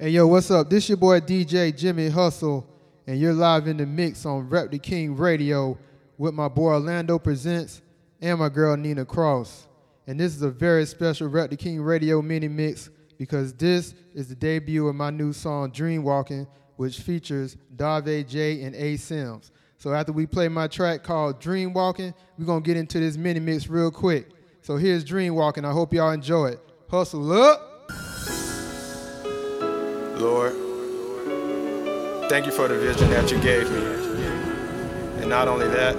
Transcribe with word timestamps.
Hey 0.00 0.10
yo, 0.10 0.28
what's 0.28 0.48
up? 0.52 0.70
This 0.70 0.88
your 0.88 0.96
boy 0.96 1.18
DJ 1.18 1.76
Jimmy 1.76 2.08
Hustle, 2.08 2.64
and 3.08 3.18
you're 3.18 3.32
live 3.32 3.66
in 3.66 3.78
the 3.78 3.84
mix 3.84 4.24
on 4.24 4.48
Rep 4.48 4.70
the 4.70 4.78
King 4.78 5.16
Radio 5.16 5.76
with 6.18 6.34
my 6.34 6.46
boy 6.46 6.74
Orlando 6.74 7.18
Presents 7.18 7.82
and 8.20 8.38
my 8.38 8.48
girl 8.48 8.76
Nina 8.76 9.04
Cross. 9.04 9.66
And 10.06 10.20
this 10.20 10.36
is 10.36 10.42
a 10.42 10.50
very 10.50 10.86
special 10.86 11.26
Rep 11.26 11.50
the 11.50 11.56
King 11.56 11.82
Radio 11.82 12.22
mini 12.22 12.46
mix 12.46 12.90
because 13.18 13.52
this 13.54 13.92
is 14.14 14.28
the 14.28 14.36
debut 14.36 14.86
of 14.86 14.94
my 14.94 15.10
new 15.10 15.32
song 15.32 15.72
Dreamwalking, 15.72 16.46
which 16.76 17.00
features 17.00 17.56
Dave 17.74 18.28
J 18.28 18.62
and 18.62 18.76
A 18.76 18.96
Sims. 18.98 19.50
So 19.78 19.92
after 19.92 20.12
we 20.12 20.26
play 20.26 20.46
my 20.46 20.68
track 20.68 21.02
called 21.02 21.40
Dreamwalking, 21.40 22.14
we're 22.38 22.46
gonna 22.46 22.60
get 22.60 22.76
into 22.76 23.00
this 23.00 23.16
mini 23.16 23.40
mix 23.40 23.66
real 23.66 23.90
quick. 23.90 24.28
So 24.62 24.76
here's 24.76 25.04
Dreamwalking. 25.04 25.64
I 25.64 25.72
hope 25.72 25.92
y'all 25.92 26.12
enjoy 26.12 26.50
it. 26.50 26.60
Hustle 26.88 27.32
up! 27.32 27.67
Lord, 30.18 30.52
thank 32.28 32.44
you 32.44 32.50
for 32.50 32.66
the 32.66 32.76
vision 32.76 33.08
that 33.10 33.30
you 33.30 33.38
gave 33.40 33.70
me. 33.70 33.78
And 35.20 35.28
not 35.30 35.46
only 35.46 35.68
that, 35.68 35.96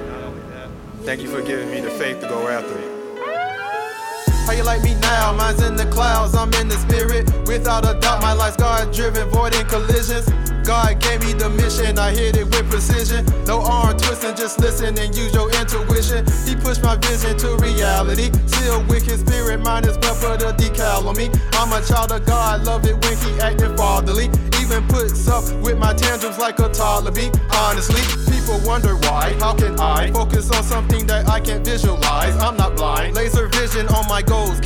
thank 1.03 1.21
you 1.21 1.30
for 1.30 1.41
giving 1.41 1.71
me 1.71 1.80
the 1.80 1.89
faith 1.89 2.20
to 2.20 2.27
go 2.27 2.49
after 2.49 2.77
it. 2.77 2.99
How 4.45 4.52
you 4.52 4.63
like 4.63 4.84
me 4.84 4.95
now? 4.95 5.31
Mine's 5.31 5.61
in 5.61 5.77
the 5.77 5.85
clouds, 5.85 6.35
I'm 6.35 6.53
in 6.55 6.67
the 6.67 6.75
spirit. 6.75 7.28
Without 7.59 7.84
a 7.84 7.99
doubt, 7.99 8.22
my 8.22 8.31
life's 8.31 8.55
God 8.55 8.94
driven, 8.94 9.27
voiding 9.30 9.66
collisions. 9.66 10.30
God 10.63 10.98
gave 11.02 11.20
me 11.20 11.34
the 11.34 11.50
mission, 11.50 12.00
I 12.00 12.12
hit 12.12 12.38
it 12.38 12.45
with 12.45 12.70
precision. 12.70 13.26
No 13.45 13.59
arm 13.62 13.98
twisting, 13.98 14.34
just 14.38 14.62
listen 14.62 14.98
and 14.98 15.13
use 15.13 15.34
your 15.34 15.52
intuition. 15.52 16.23
He 16.48 16.55
pushed 16.55 16.81
my 16.81 16.95
vision 16.95 17.38
to 17.40 17.58
reality. 17.58 18.31
Still 18.48 18.81
wicked 18.88 19.20
spirit, 19.27 19.59
mine 19.59 19.84
is 19.84 19.98
but 19.98 20.16
put 20.23 20.41
a 20.41 20.55
decal 20.55 21.05
on 21.05 21.17
me. 21.17 21.30
I'm 21.52 21.73
a 21.73 21.86
child 21.86 22.14
of 22.14 22.26
God, 22.26 22.64
love 22.64 22.86
it 22.86 22.95
when 23.03 23.17
he 23.17 23.38
acting 23.41 23.76
fatherly. 23.76 24.31
Even 24.62 24.88
puts 24.88 25.28
up 25.28 25.44
with 25.59 25.78
my 25.78 25.94
tantrums 25.94 26.38
like 26.38 26.59
a 26.59 26.70
toddler. 26.70 27.12
Honestly, 27.52 28.00
people 28.31 28.58
wonder 28.64 28.95
why. 29.09 29.36
How 29.39 29.53
can 29.53 29.78
I 29.81 30.11
focus 30.11 30.50
on 30.55 30.64
something 30.64 31.05
that 31.08 31.28
I 31.28 31.42
can't 31.42 31.66
visualize? 31.66 32.38
I'm 32.38 32.55
not 32.55 32.78
blind. 32.78 33.16
Laser 33.16 33.48
vision 33.48 33.89
on 33.89 34.08
my 34.08 34.22
goals, 34.22 34.61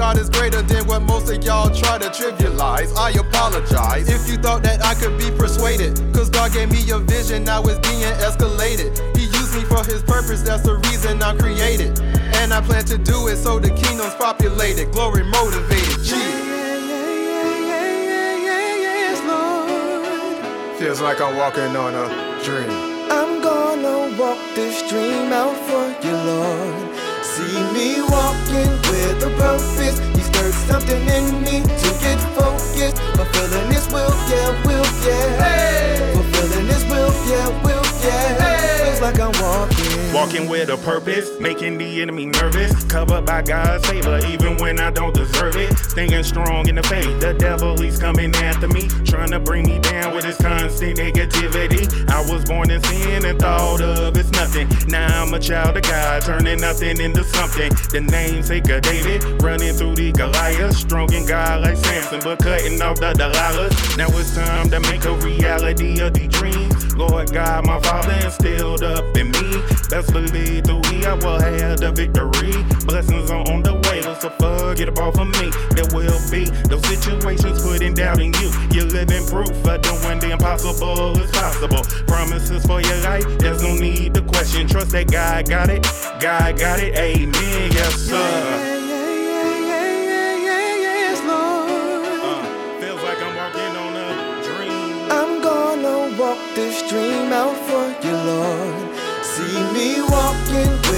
God 0.00 0.16
is 0.16 0.30
greater 0.30 0.62
than 0.62 0.86
what 0.86 1.02
most 1.02 1.30
of 1.30 1.44
y'all 1.44 1.68
try 1.68 1.98
to 1.98 2.06
trivialize. 2.06 2.96
I 2.96 3.10
apologize 3.10 4.08
if 4.08 4.30
you 4.30 4.38
thought 4.38 4.62
that 4.62 4.82
I 4.82 4.94
could 4.94 5.18
be 5.18 5.30
persuaded. 5.36 5.94
Cause 6.14 6.30
God 6.30 6.54
gave 6.54 6.72
me 6.72 6.80
a 6.90 6.98
vision, 7.00 7.44
now 7.44 7.60
it's 7.64 7.86
being 7.86 8.08
escalated. 8.16 8.96
He 9.14 9.24
used 9.24 9.54
me 9.54 9.60
for 9.64 9.84
his 9.84 10.02
purpose, 10.02 10.40
that's 10.40 10.62
the 10.62 10.76
reason 10.88 11.22
I'm 11.22 11.36
created. 11.36 12.00
And 12.40 12.54
I 12.54 12.62
plan 12.62 12.86
to 12.86 12.96
do 12.96 13.28
it 13.28 13.36
so 13.36 13.58
the 13.58 13.68
kingdom's 13.68 14.14
populated, 14.14 14.90
glory 14.90 15.22
motivated. 15.22 16.02
Cheers. 16.02 16.48
Feels 20.80 21.02
like 21.02 21.20
I'm 21.20 21.36
walking 21.36 21.76
on 21.76 21.94
a 21.94 22.42
dream. 22.42 22.70
I'm 23.12 23.42
gonna 23.42 24.16
walk 24.18 24.38
this 24.54 24.80
dream 24.88 25.30
out 25.30 25.54
for 25.68 26.08
you, 26.08 26.14
Lord. 26.16 27.09
See 27.34 27.62
me 27.72 28.02
walking 28.02 28.72
with 28.90 29.22
a 29.22 29.30
purpose. 29.38 29.98
He 30.16 30.22
stirred 30.22 30.54
something 30.68 31.02
in 31.08 31.42
me 31.42 31.62
to 31.62 31.88
get 32.02 32.18
focused. 32.34 32.98
Fulfilling 33.16 33.70
His 33.70 33.86
will, 33.92 34.14
yeah, 34.28 34.66
will, 34.66 34.84
yeah. 35.06 35.38
Fulfilling 35.38 35.79
Walking 40.40 40.50
with 40.50 40.70
a 40.70 40.76
purpose, 40.78 41.38
making 41.38 41.76
the 41.78 42.00
enemy 42.00 42.26
nervous. 42.26 42.84
Covered 42.84 43.26
by 43.26 43.42
God's 43.42 43.86
favor, 43.86 44.20
even 44.26 44.56
when 44.56 44.80
I 44.80 44.90
don't 44.90 45.14
deserve 45.14 45.56
it. 45.56 45.76
Staying 45.76 46.22
strong 46.22 46.68
in 46.68 46.76
the 46.76 46.82
faith. 46.82 47.20
The 47.20 47.34
devil, 47.34 47.76
he's 47.76 47.98
coming 47.98 48.34
after 48.36 48.68
me. 48.68 48.88
Trying 49.04 49.30
to 49.32 49.40
bring 49.40 49.66
me 49.66 49.78
down 49.80 50.14
with 50.14 50.24
his 50.24 50.36
constant 50.38 50.98
negativity. 50.98 52.08
I 52.08 52.20
was 52.30 52.44
born 52.44 52.70
in 52.70 52.82
sin 52.84 53.24
and 53.24 53.38
thought 53.38 53.80
of 53.80 54.16
it's 54.16 54.30
nothing. 54.32 54.68
Now 54.88 55.24
I'm 55.24 55.34
a 55.34 55.38
child 55.38 55.76
of 55.76 55.82
God, 55.82 56.22
turning 56.22 56.60
nothing 56.60 57.00
into 57.00 57.24
something. 57.24 57.70
The 57.90 58.00
namesake 58.00 58.68
of 58.70 58.82
David, 58.82 59.42
running 59.42 59.74
through 59.74 59.96
the 59.96 60.12
Goliath. 60.12 60.76
Strong 60.76 61.12
in 61.12 61.26
God 61.26 61.62
like 61.62 61.76
Samson, 61.76 62.20
but 62.22 62.38
cutting 62.38 62.80
off 62.80 62.98
the 63.00 63.12
Delilahs. 63.12 63.96
Now 63.96 64.08
it's 64.10 64.34
time 64.34 64.70
to 64.70 64.80
make 64.80 65.04
a 65.04 65.14
reality 65.16 66.00
of 66.00 66.14
the 66.14 66.28
dream. 66.28 66.70
Lord 67.00 67.32
God, 67.32 67.66
my 67.66 67.80
Father 67.80 68.12
instilled 68.26 68.82
up 68.82 69.16
in 69.16 69.30
me. 69.30 69.62
Best 69.88 70.12
believe 70.12 70.64
through 70.66 70.82
me, 70.92 71.02
I 71.06 71.14
will 71.14 71.40
have 71.40 71.80
the 71.80 71.92
victory. 71.92 72.52
Blessings 72.84 73.30
are 73.30 73.40
on 73.50 73.62
the 73.62 73.74
way, 73.88 74.02
so 74.20 74.28
forget 74.36 74.98
all 74.98 75.10
for 75.10 75.24
me. 75.24 75.48
There 75.72 75.88
will 75.96 76.20
be 76.30 76.44
those 76.68 76.84
situations 76.86 77.62
putting 77.64 77.94
doubt 77.94 78.20
in 78.20 78.34
you. 78.34 78.52
You're 78.70 78.84
living 78.84 79.24
proof 79.26 79.48
of 79.48 79.80
doing 79.80 80.18
the 80.20 80.32
impossible 80.32 81.16
is 81.18 81.30
possible. 81.30 81.82
Promises 82.06 82.66
for 82.66 82.82
your 82.82 82.98
life, 82.98 83.24
there's 83.38 83.62
no 83.62 83.74
need 83.74 84.12
to 84.14 84.20
question. 84.20 84.68
Trust 84.68 84.90
that 84.90 85.10
God 85.10 85.48
got 85.48 85.70
it, 85.70 85.82
God 86.20 86.58
got 86.58 86.80
it. 86.80 86.94
Amen, 86.96 87.72
yes 87.72 87.94
sir. 87.96 88.79
This 96.54 96.88
dream 96.90 97.32
out 97.32 97.56
for 97.68 97.86
you, 98.06 98.16
Lord. 98.30 98.96
See 99.22 99.60
me 99.76 100.02
walking 100.02 100.89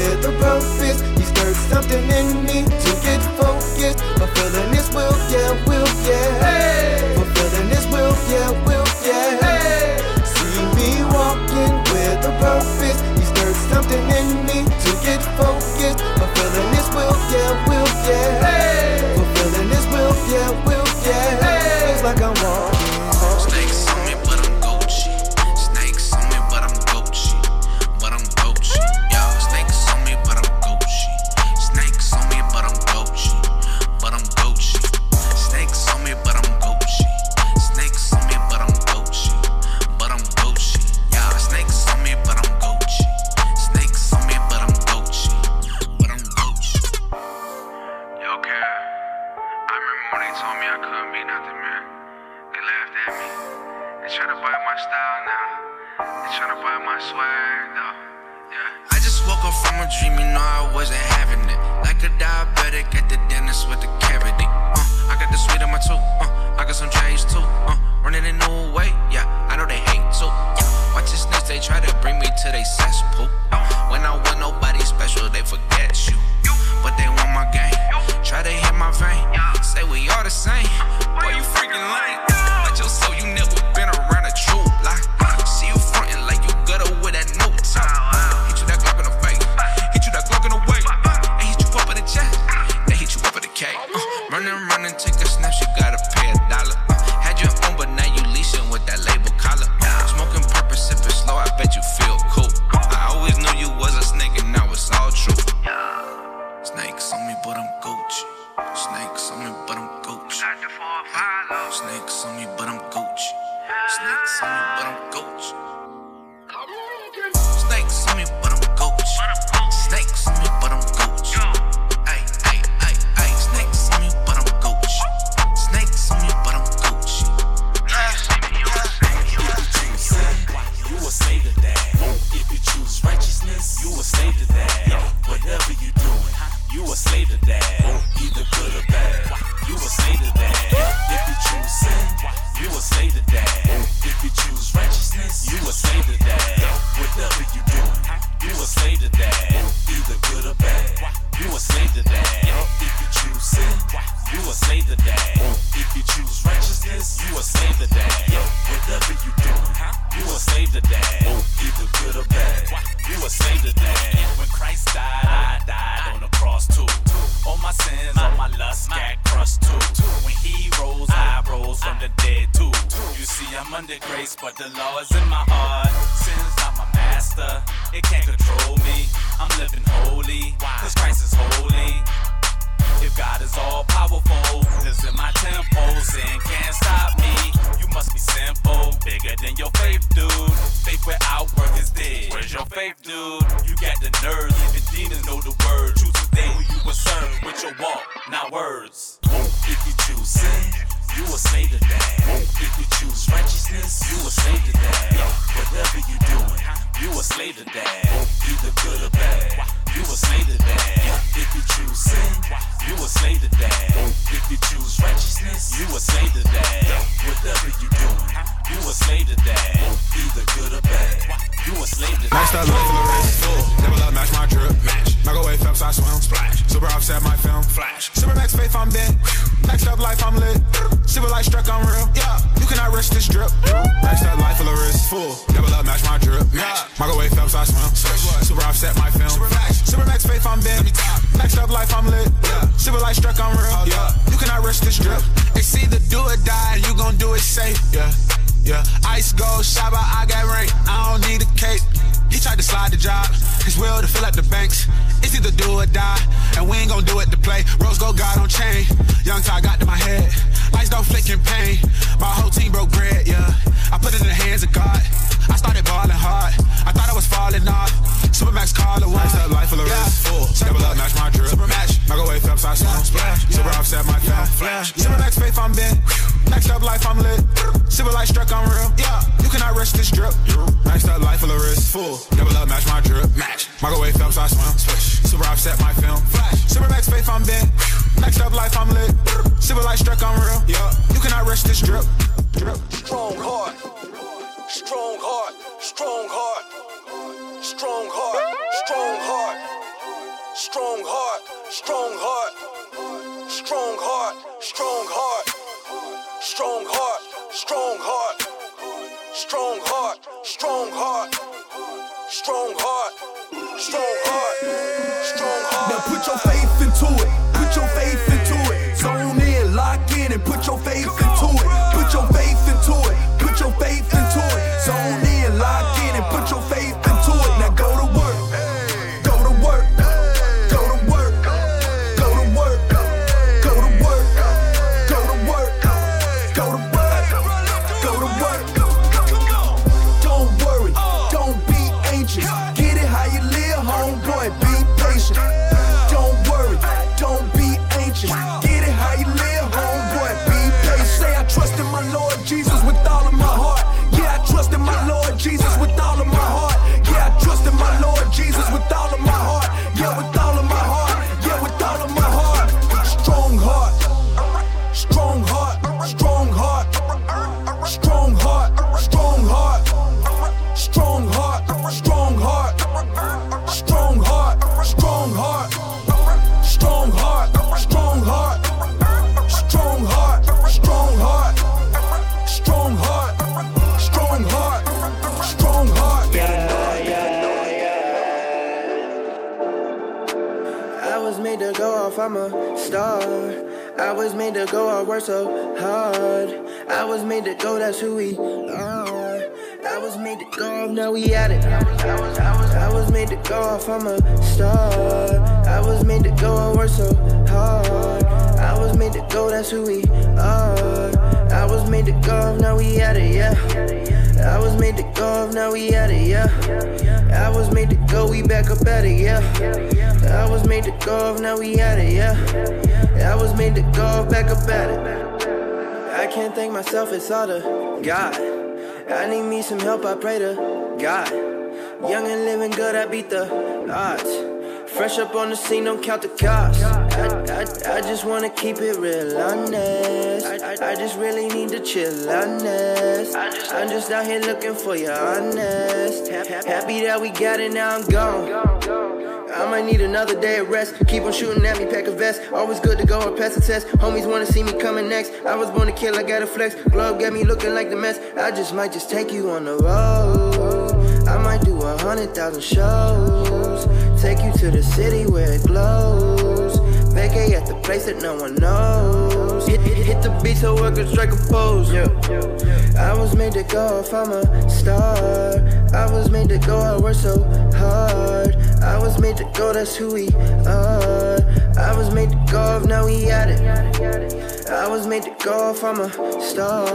Snakes 108.58 109.30
on 109.30 109.44
me, 109.44 109.50
but 109.66 109.78
I'm 109.78 109.88
Gucci. 110.02 110.42
Snakes 111.70 112.24
on 112.26 112.36
me, 112.36 112.46
but 112.58 112.68
I'm 112.68 112.78
Gucci. 112.90 113.32
Snakes 113.88 114.42
on 114.42 114.48
me, 114.50 114.62
but 114.76 114.86
I'm 114.86 115.10
Gucci. 115.10 115.71
slave 151.92 152.04
to 152.04 152.10
that. 152.10 152.28
If 152.80 152.94
you 153.00 153.08
choose 153.12 153.42
sin, 153.42 153.76
you 154.32 154.40
a 154.48 154.54
slave 154.54 154.86
to 154.86 154.96
that. 154.96 155.36
If 155.74 155.96
you 155.96 156.02
choose 156.02 156.44
righteousness, 156.44 157.20
you 157.20 157.36
a 157.36 157.42
slave 157.42 157.76
to 157.78 157.88
that. 157.94 158.12
Whatever 158.70 159.12
you 159.24 159.32
do, 159.36 159.52
you 160.16 160.24
a 160.24 160.38
slave 160.40 160.72
to 160.72 160.80
that. 160.80 161.22
Either 161.60 161.88
good 162.00 162.16
or 162.16 162.28
bad, 162.28 162.70
you 163.08 163.16
a 163.24 163.30
slave 163.30 163.62
to 163.62 163.74
that. 163.74 164.38
When 164.38 164.48
Christ 164.48 164.86
died, 164.94 165.24
I 165.24 165.60
died 165.66 166.14
on 166.14 166.20
the 166.20 166.28
cross 166.36 166.66
too. 166.66 166.86
All 167.46 167.58
my 167.58 167.72
sins, 167.72 168.16
all 168.16 168.36
my 168.36 168.48
lust 168.56 168.90
got 168.90 169.22
crushed 169.24 169.62
too. 169.62 169.82
When 170.24 170.34
He 170.40 170.70
rose, 170.80 171.10
I 171.10 171.42
rose 171.48 171.82
from 171.82 171.98
the 171.98 172.08
dead 172.22 172.54
too. 172.54 172.72
You 173.18 173.24
see, 173.26 173.48
I'm 173.56 173.72
under 173.74 173.98
grace, 174.08 174.36
but 174.40 174.56
the 174.56 174.68
law 174.78 174.98
is 175.00 175.10
in 175.10 175.28
my 175.28 175.44
heart. 175.48 175.92
Sins 176.16 176.54
on 176.64 176.76
my 176.78 176.91
master, 177.22 177.62
it 177.96 178.02
can't 178.02 178.26
control 178.26 178.76
me. 178.78 179.06
I'm 179.38 179.48
living 179.58 179.82
holy, 180.02 180.54
cause 180.58 180.94
Christ 180.94 181.22
is 181.22 181.34
holy. 181.34 181.94
If 183.04 183.16
God 183.16 183.40
is 183.42 183.56
all 183.58 183.84
powerful, 183.84 184.58
lives 184.82 185.04
in 185.06 185.14
my 185.14 185.30
temple, 185.34 185.94
sin 186.02 186.34
can't 186.42 186.74
stop 186.74 187.18
me. 187.18 187.34
You 187.80 187.86
must 187.94 188.12
be 188.12 188.18
simple, 188.18 188.94
bigger 189.04 189.34
than 189.42 189.54
your 189.56 189.70
faith, 189.78 190.02
dude. 190.14 190.52
Faith 190.82 191.06
without 191.06 191.46
work 191.56 191.70
is 191.78 191.90
dead. 191.90 192.32
Where's 192.32 192.52
your 192.52 192.66
faith, 192.66 192.98
dude? 193.02 193.42
You 193.66 193.74
got 193.78 193.98
the 194.02 194.10
nerves, 194.22 194.54
even 194.66 194.82
demons 194.90 195.26
know 195.26 195.40
the 195.40 195.54
word. 195.62 195.94
Choose 195.96 196.12
today 196.26 196.50
who 196.58 196.74
you 196.74 196.80
will 196.84 196.98
serve 196.98 197.38
with 197.46 197.62
your 197.62 197.74
walk, 197.78 198.02
not 198.30 198.50
words. 198.50 199.20
If 199.22 199.78
you 199.86 199.94
choose 200.06 200.28
sin, 200.28 200.74
you 201.16 201.22
will 201.24 201.38
slave 201.38 201.70
to 201.70 201.78
that. 201.78 202.14
If 202.58 202.72
you 202.78 202.86
choose 202.98 203.28
righteousness, 203.30 204.10
you 204.10 204.21
that. 207.72 208.28
Either 208.44 208.72
good 208.84 209.00
or 209.00 209.10
bad, 209.10 209.64
you 209.96 210.02
will 210.04 210.18
slave 210.18 210.46
to 210.46 210.58
that. 210.58 211.22
If 211.32 211.48
you 211.56 211.62
choose 211.72 211.98
sin, 211.98 212.32
you 212.88 212.94
will 213.00 213.08
slave 213.08 213.40
to 213.40 213.48
that. 213.48 214.12
If 214.28 214.44
you 214.50 214.58
choose 214.68 215.00
righteousness, 215.00 215.80
you 215.80 215.86
will 215.88 216.02
slave 216.02 216.32
to 216.36 216.42
that. 216.52 217.00
Whatever 217.24 217.68
you 217.80 217.88
doing, 217.88 218.32
you 218.68 218.78
will 218.84 218.96
slave 218.96 219.26
to 219.32 219.36
that. 219.48 219.72
Either 220.12 220.44
good 220.52 220.72
or 220.76 220.82
bad, 220.82 221.16
you 221.66 221.72
will 221.72 221.88
slave 221.88 222.16
to 222.20 222.28
that. 222.28 222.52
Out 222.52 222.68
life 222.68 222.88
full 222.88 223.00
of 223.00 223.08
wrist, 223.08 223.40
full. 223.40 223.62
Never 223.88 224.02
up, 224.04 224.12
match 224.12 224.32
my 224.32 224.46
drip. 224.46 224.76
Match. 224.84 225.16
Microwave 225.24 225.60
Phelps, 225.60 225.82
I 225.82 225.92
swim. 225.92 226.20
Splash. 226.20 226.66
Super 226.66 226.86
offset 226.86 227.22
my 227.22 227.36
film. 227.36 227.62
Flash. 227.62 228.10
Super 228.12 228.34
max 228.34 228.54
faith, 228.54 228.76
I'm 228.76 228.90
bent. 228.90 229.16
Maxed 229.68 229.86
up 229.88 229.98
life, 229.98 230.22
I'm 230.24 230.36
lit. 230.36 230.60
Super 231.06 231.28
light 231.28 231.44
struck, 231.44 231.68
I'm 231.68 231.86
real. 231.86 232.08
Yeah. 232.14 232.38
You 232.60 232.66
cannot 232.66 232.92
risk 232.92 233.12
this 233.12 233.28
drip. 233.28 233.50
Maxed 234.02 234.26
out 234.26 234.38
life 234.38 234.58
full 234.58 234.68
of 234.68 234.78
wrist, 234.78 235.10
full. 235.10 235.36
Never 235.54 235.72
up, 235.74 235.84
match 235.84 236.04
my 236.04 236.18
drip. 236.18 236.44
Match. 236.52 236.98
Microwave 236.98 237.32
Phelps, 237.32 237.54
I 237.54 237.64
swim. 237.64 237.94
Super 238.44 238.62
offset 238.62 238.96
my 238.96 239.10
film. 239.10 239.30
Super 239.30 239.50
max. 239.50 239.82
Super 239.82 240.06
max 240.06 240.26
faith, 240.26 240.46
I'm 240.46 240.60
bent. 240.60 240.86
Maxed 241.38 241.58
up 241.58 241.70
life, 241.70 241.94
I'm 241.94 242.06
lit. 242.06 242.28
Yeah. 242.44 242.68
Super 242.76 242.98
light 242.98 243.16
struck, 243.16 243.38
I'm 243.40 243.56
real. 243.56 243.88
Yeah. 243.88 244.10
You 244.30 244.38
cannot 244.38 244.64
risk 244.64 244.84
this 244.84 244.98
drip. 244.98 245.22
It's 245.54 245.76
either 245.76 245.98
do 246.10 246.20
or 246.20 246.36
die, 246.44 246.74
and 246.74 246.86
you 246.86 246.94
gon' 246.96 247.16
do 247.16 247.34
it 247.34 247.40
safe. 247.40 247.80
Yeah. 247.92 248.10
Yeah, 248.64 248.84
ice 249.04 249.32
gold, 249.32 249.66
Shabba, 249.66 249.98
I 249.98 250.24
got 250.30 250.46
rank. 250.46 250.70
I 250.86 251.10
don't 251.10 251.28
need 251.28 251.42
a 251.42 251.50
cape. 251.58 251.82
He 252.30 252.38
tried 252.38 252.58
to 252.58 252.62
slide 252.62 252.92
the 252.92 252.96
job, 252.96 253.26
his 253.72 253.80
will 253.80 254.00
to 254.00 254.06
fill 254.06 254.24
up 254.24 254.34
the 254.34 254.42
banks. 254.42 254.86
It's 255.22 255.34
either 255.34 255.50
do 255.50 255.72
or 255.72 255.86
die, 255.86 256.20
and 256.56 256.68
we 256.68 256.76
ain't 256.76 256.90
gonna 256.90 257.06
do 257.06 257.20
it 257.20 257.30
to 257.30 257.38
play. 257.38 257.64
Rose 257.78 257.98
gold 257.98 258.18
God 258.18 258.38
on 258.38 258.48
chain, 258.48 258.84
young 259.24 259.42
Ty 259.42 259.60
got 259.60 259.80
to 259.80 259.86
my 259.86 259.96
head. 259.96 260.28
Lights 260.72 260.90
don't 260.90 261.04
flick 261.04 261.28
in 261.30 261.38
pain. 261.40 261.78
My 262.20 262.26
whole 262.26 262.50
team 262.50 262.72
broke 262.72 262.90
bread, 262.90 263.26
yeah. 263.26 263.54
I 263.92 263.98
put 263.98 264.14
it 264.14 264.20
in 264.20 264.26
the 264.26 264.34
hands 264.34 264.62
of 264.62 264.72
God. 264.72 265.00
I 265.48 265.56
started 265.56 265.84
balling 265.84 266.10
hard. 266.10 266.54
I 266.86 266.92
thought 266.92 267.08
I 267.08 267.14
was 267.14 267.26
falling 267.26 267.66
off. 267.66 267.90
Supermax 268.32 268.74
call 268.74 269.02
away. 269.02 269.22
Maxed 269.22 269.38
up 269.44 269.50
life 269.50 269.68
full 269.70 269.80
of 269.80 269.88
yeah. 269.88 270.02
wrist, 270.02 270.26
full. 270.26 270.46
Double 270.66 270.84
up, 270.84 270.96
match 270.96 271.14
my 271.14 271.30
drip. 271.30 271.48
Super 271.48 271.66
match. 271.66 271.98
Microwave 272.08 272.42
Phelps, 272.42 272.64
I 272.64 272.74
swim. 272.74 273.04
Splash. 273.04 273.46
Super 273.48 273.68
offset 273.70 274.06
my 274.06 274.18
film. 274.18 274.46
Flash. 274.58 274.92
Supermax 274.94 275.38
faith, 275.38 275.58
I'm 275.58 275.72
bent. 275.72 275.98
Maxed 276.50 276.70
up 276.70 276.82
life, 276.82 277.06
I'm 277.06 277.18
lit. 277.18 277.40
Super 277.90 278.10
light 278.10 278.28
struck, 278.28 278.52
I'm 278.52 278.68
real. 278.68 278.92
Yeah, 278.98 279.22
you 279.42 279.48
cannot 279.48 279.76
risk 279.76 279.96
this 279.96 280.10
drip. 280.10 280.32
Maxed 280.84 281.08
up 281.08 281.22
life 281.22 281.40
full 281.40 281.50
of 281.50 281.60
wrist, 281.60 281.92
full. 281.92 282.18
Double 282.36 282.56
up, 282.56 282.68
match 282.68 282.86
my 282.86 283.00
drip. 283.00 283.30
Match. 283.36 283.68
Microwave 283.82 284.14
Phelps, 284.14 284.38
I 284.38 284.46
swim. 284.48 284.78
Swish. 284.78 285.22
Super 285.30 285.44
offset 285.46 285.78
my 285.80 285.92
film. 285.94 286.20
Flash. 286.34 286.66
Supermax 286.66 287.10
faith, 287.10 287.28
I'm 287.28 287.44
bent. 287.44 287.70
Maxed 288.20 288.40
up 288.40 288.52
life, 288.52 288.76
I'm 288.76 288.88
lit. 288.90 289.10
Super 289.62 289.82
light 289.82 289.98
struck, 289.98 290.22
I'm 290.22 290.40
real. 290.40 290.62
Yeah, 290.66 290.90
you 291.14 291.20
cannot 291.20 291.46
risk 291.46 291.66
this 291.66 291.80
drip. 291.80 292.04
Drip. 292.52 292.76
Strong 292.92 293.36
heart, 293.36 293.74
strong 294.72 295.18
heart, 295.20 295.52
strong 295.82 296.26
heart, 296.32 296.64
strong 297.62 298.08
heart, 298.08 298.40
strong 298.80 299.20
heart, 299.20 299.58
strong 300.56 301.02
heart, 301.04 301.42
strong 301.68 302.12
heart, 302.16 302.54
strong 303.52 303.96
heart, 304.00 304.36
strong 304.62 305.06
heart, 305.12 305.46
strong 306.40 306.86
heart, 306.88 307.22
strong 307.52 307.98
heart, 308.00 308.40
strong 309.20 309.78
heart, 309.84 310.18
strong 310.42 310.88
heart, 310.90 311.28
strong 312.30 312.72
heart, 312.72 313.12
strong 313.76 314.16
heart, 314.24 314.56
strong 315.36 315.62
heart. 315.68 315.90
Now 315.92 316.00
put 316.08 316.24
your 316.26 316.38
faith 316.40 316.80
into 316.80 317.12
it. 317.28 317.51
Was 391.32 391.40
made 391.40 391.60
to 391.60 391.72
go 391.72 391.94
off, 391.94 392.18
I'm 392.18 392.36
a 392.36 392.76
star. 392.76 393.22
I 393.98 394.12
was 394.12 394.34
made 394.34 394.52
to 394.52 394.66
go, 394.66 394.86
I 394.86 395.02
work 395.02 395.22
so 395.22 395.46
hard. 395.78 396.50
I 396.90 397.04
was 397.06 397.24
made 397.24 397.46
to 397.46 397.54
go, 397.54 397.78
that's 397.78 397.98
who 397.98 398.16
we 398.16 398.36
are. 398.36 399.40
I 399.88 399.96
was 399.96 400.18
made 400.18 400.40
to 400.40 400.46
go 400.58 400.84
off, 400.84 400.90
now 400.90 401.10
we 401.10 401.32
at 401.32 401.50
it. 401.50 401.64
I 401.64 401.80
was, 402.20 402.38
I 402.38 402.60
was, 402.60 402.74
I 402.74 402.92
was, 402.92 403.10
made 403.10 403.28
to 403.28 403.36
go 403.48 403.62
off, 403.62 403.88
I'm 403.88 404.06
a 404.06 404.42
star. 404.42 404.92
I 405.66 405.80
was 405.80 406.04
made 406.04 406.24
to 406.24 406.30
go, 406.32 406.54
I 406.54 406.76
work 406.76 406.90
so 406.90 407.14
hard. 407.48 408.24
I 408.24 408.78
was 408.78 408.98
made 408.98 409.14
to 409.14 409.26
go, 409.30 409.48
that's 409.48 409.70
who 409.70 409.86
we 409.86 410.04
are. 410.36 411.16
I 411.50 411.64
was 411.64 411.88
made 411.88 412.04
to 412.06 412.12
go 412.12 412.36
off, 412.36 412.60
now 412.60 412.76
we 412.76 413.00
at 413.00 413.16
it, 413.16 413.34
yeah. 413.34 414.21
I 414.44 414.58
was 414.58 414.76
made 414.78 414.96
to 414.96 415.02
go 415.14 415.50
now 415.50 415.72
we 415.72 415.94
at 415.94 416.10
it, 416.10 416.26
yeah. 416.26 416.48
I 417.32 417.48
was 417.48 417.72
made 417.72 417.90
to 417.90 417.96
go, 418.10 418.28
we 418.28 418.42
back 418.42 418.70
up 418.70 418.86
at 418.86 419.04
it, 419.04 419.20
yeah. 419.20 419.40
I 420.44 420.50
was 420.50 420.66
made 420.66 420.84
to 420.84 420.90
go 421.04 421.36
now 421.36 421.58
we 421.58 421.78
at 421.78 421.98
it, 421.98 422.12
yeah. 422.12 423.30
I 423.32 423.36
was 423.36 423.54
made 423.56 423.74
to 423.76 423.82
go 423.82 424.26
back 424.28 424.46
up 424.50 424.68
at 424.68 424.90
it. 424.90 425.48
I 426.14 426.26
can't 426.26 426.54
thank 426.54 426.72
myself, 426.72 427.12
it's 427.12 427.30
all 427.30 427.46
to 427.46 428.00
God. 428.02 428.34
I 429.10 429.28
need 429.28 429.42
me 429.42 429.62
some 429.62 429.80
help, 429.80 430.04
I 430.04 430.14
pray 430.14 430.38
to 430.38 430.96
God. 431.00 431.30
Young 432.10 432.26
and 432.26 432.44
living 432.44 432.70
good, 432.72 432.94
I 432.94 433.06
beat 433.06 433.30
the 433.30 433.44
odds. 433.90 434.61
Fresh 434.94 435.18
up 435.18 435.34
on 435.34 435.50
the 435.50 435.56
scene, 435.56 435.84
don't 435.84 436.02
count 436.02 436.22
the 436.22 436.28
cost. 436.28 436.82
I, 436.82 437.28
I, 437.48 437.96
I 437.96 438.00
just 438.02 438.24
wanna 438.26 438.50
keep 438.50 438.76
it 438.78 438.98
real 438.98 439.38
honest. 439.38 440.46
I, 440.46 440.72
I, 440.72 440.92
I 440.92 440.94
just 440.94 441.18
really 441.18 441.48
need 441.48 441.70
to 441.70 441.80
chill 441.80 442.28
honest. 442.28 443.34
I'm 443.34 443.88
just 443.88 444.10
out 444.10 444.26
here 444.26 444.40
looking 444.40 444.74
for 444.74 444.94
you 444.94 445.10
honest. 445.10 446.28
Happy 446.28 447.00
that 447.00 447.20
we 447.20 447.30
got 447.30 447.58
it, 447.58 447.72
now 447.72 447.96
I'm 447.96 448.04
gone. 448.06 449.50
I 449.50 449.70
might 449.70 449.86
need 449.86 450.02
another 450.02 450.38
day 450.38 450.58
of 450.58 450.68
rest. 450.68 450.94
Keep 451.08 451.22
on 451.24 451.32
shooting 451.32 451.64
at 451.64 451.78
me, 451.78 451.86
pack 451.86 452.06
a 452.06 452.12
vest. 452.12 452.42
Always 452.52 452.78
good 452.78 452.98
to 452.98 453.06
go 453.06 453.20
or 453.22 453.36
pass 453.36 453.54
the 453.54 453.60
test. 453.62 453.86
Homies 453.98 454.28
wanna 454.28 454.46
see 454.46 454.62
me 454.62 454.72
coming 454.74 455.08
next. 455.08 455.32
I 455.46 455.56
was 455.56 455.70
born 455.70 455.86
to 455.86 455.92
kill, 455.92 456.16
I 456.16 456.22
gotta 456.22 456.46
flex. 456.46 456.74
Glove 456.90 457.18
got 457.18 457.32
me 457.32 457.44
looking 457.44 457.74
like 457.74 457.88
the 457.88 457.96
mess. 457.96 458.18
I 458.36 458.50
just 458.50 458.74
might 458.74 458.92
just 458.92 459.08
take 459.10 459.32
you 459.32 459.50
on 459.50 459.64
the 459.64 459.76
road. 459.78 461.28
I 461.28 461.38
might 461.38 461.62
do 461.62 461.80
a 461.80 461.96
hundred 461.98 462.34
thousand 462.34 462.62
shows. 462.62 463.61
Take 464.22 464.44
you 464.44 464.52
to 464.52 464.70
the 464.70 464.84
city 464.84 465.26
where 465.26 465.50
it 465.50 465.64
glows. 465.64 466.78
Vacay 467.12 467.54
at 467.54 467.66
the 467.66 467.74
place 467.82 468.04
that 468.04 468.22
no 468.22 468.36
one 468.36 468.54
knows. 468.54 469.68
Yeah, 469.68 469.78
Hit 469.78 470.22
the 470.22 470.30
beat 470.44 470.58
so 470.58 470.78
I 470.78 470.92
can 470.92 471.08
strike 471.08 471.32
a 471.32 471.36
pose. 471.50 471.92
Yeah. 471.92 472.06
I 472.96 473.14
was 473.18 473.34
made 473.34 473.54
to 473.54 473.64
go 473.64 473.98
off, 473.98 474.14
I'm 474.14 474.30
a 474.30 474.70
star. 474.70 475.16
I 475.92 476.06
was 476.12 476.30
made 476.30 476.50
to 476.50 476.58
go, 476.58 476.78
I 476.78 477.00
work 477.00 477.16
so 477.16 477.42
hard. 477.74 478.54
I 478.80 478.96
was 478.96 479.20
made 479.20 479.38
to 479.38 479.44
go, 479.54 479.72
that's 479.72 479.96
who 479.96 480.14
we 480.14 480.28
are. 480.68 481.40
I 481.76 481.92
was 481.96 482.14
made 482.14 482.30
to 482.30 482.44
go 482.48 482.60
off, 482.60 482.84
now 482.84 483.06
we 483.06 483.28
at 483.28 483.50
it. 483.50 484.70
I 484.70 484.86
was 484.86 485.04
made 485.08 485.24
to 485.24 485.34
go 485.42 485.70
off, 485.70 485.82
I'm 485.82 485.98
a 485.98 486.08
star. 486.40 486.86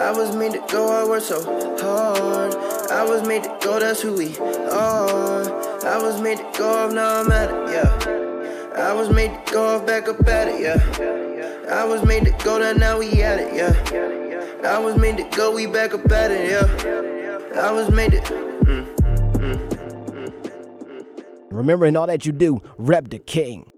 I 0.00 0.10
was 0.10 0.34
made 0.34 0.54
to 0.54 0.64
go, 0.68 0.88
I 0.88 1.08
work 1.08 1.22
so 1.22 1.40
hard. 1.80 2.52
I 2.90 3.04
was 3.04 3.22
made 3.28 3.44
to 3.44 3.58
go, 3.62 3.78
that's 3.78 4.02
who 4.02 4.14
we 4.14 4.36
are. 4.38 5.57
I 5.84 5.96
was 6.02 6.20
made 6.20 6.38
to 6.38 6.50
go 6.58 6.68
off, 6.68 6.92
now 6.92 7.20
I'm 7.20 7.30
at 7.30 7.50
it, 7.50 7.70
yeah. 7.70 8.82
I 8.82 8.92
was 8.92 9.10
made 9.10 9.28
to 9.46 9.52
go 9.52 9.76
off, 9.76 9.86
back 9.86 10.08
up 10.08 10.26
at 10.26 10.48
it, 10.48 10.60
yeah. 10.60 10.80
I 11.70 11.84
was 11.84 12.02
made 12.04 12.24
to 12.24 12.30
go 12.44 12.58
there, 12.58 12.74
now 12.74 12.98
we 12.98 13.22
at 13.22 13.38
it, 13.38 13.54
yeah. 13.54 14.68
I 14.68 14.78
was 14.78 14.96
made 14.96 15.16
to 15.18 15.24
go, 15.36 15.54
we 15.54 15.66
back 15.66 15.94
up 15.94 16.10
at 16.10 16.30
it, 16.30 16.50
yeah. 16.50 17.60
I 17.62 17.70
was 17.72 17.90
made 17.90 18.12
to. 18.12 18.20
Mm, 18.20 18.96
mm. 19.36 19.58
Remember, 21.50 21.86
in 21.86 21.96
all 21.96 22.06
that 22.06 22.26
you 22.26 22.32
do, 22.32 22.60
rep 22.76 23.08
the 23.08 23.18
king. 23.18 23.70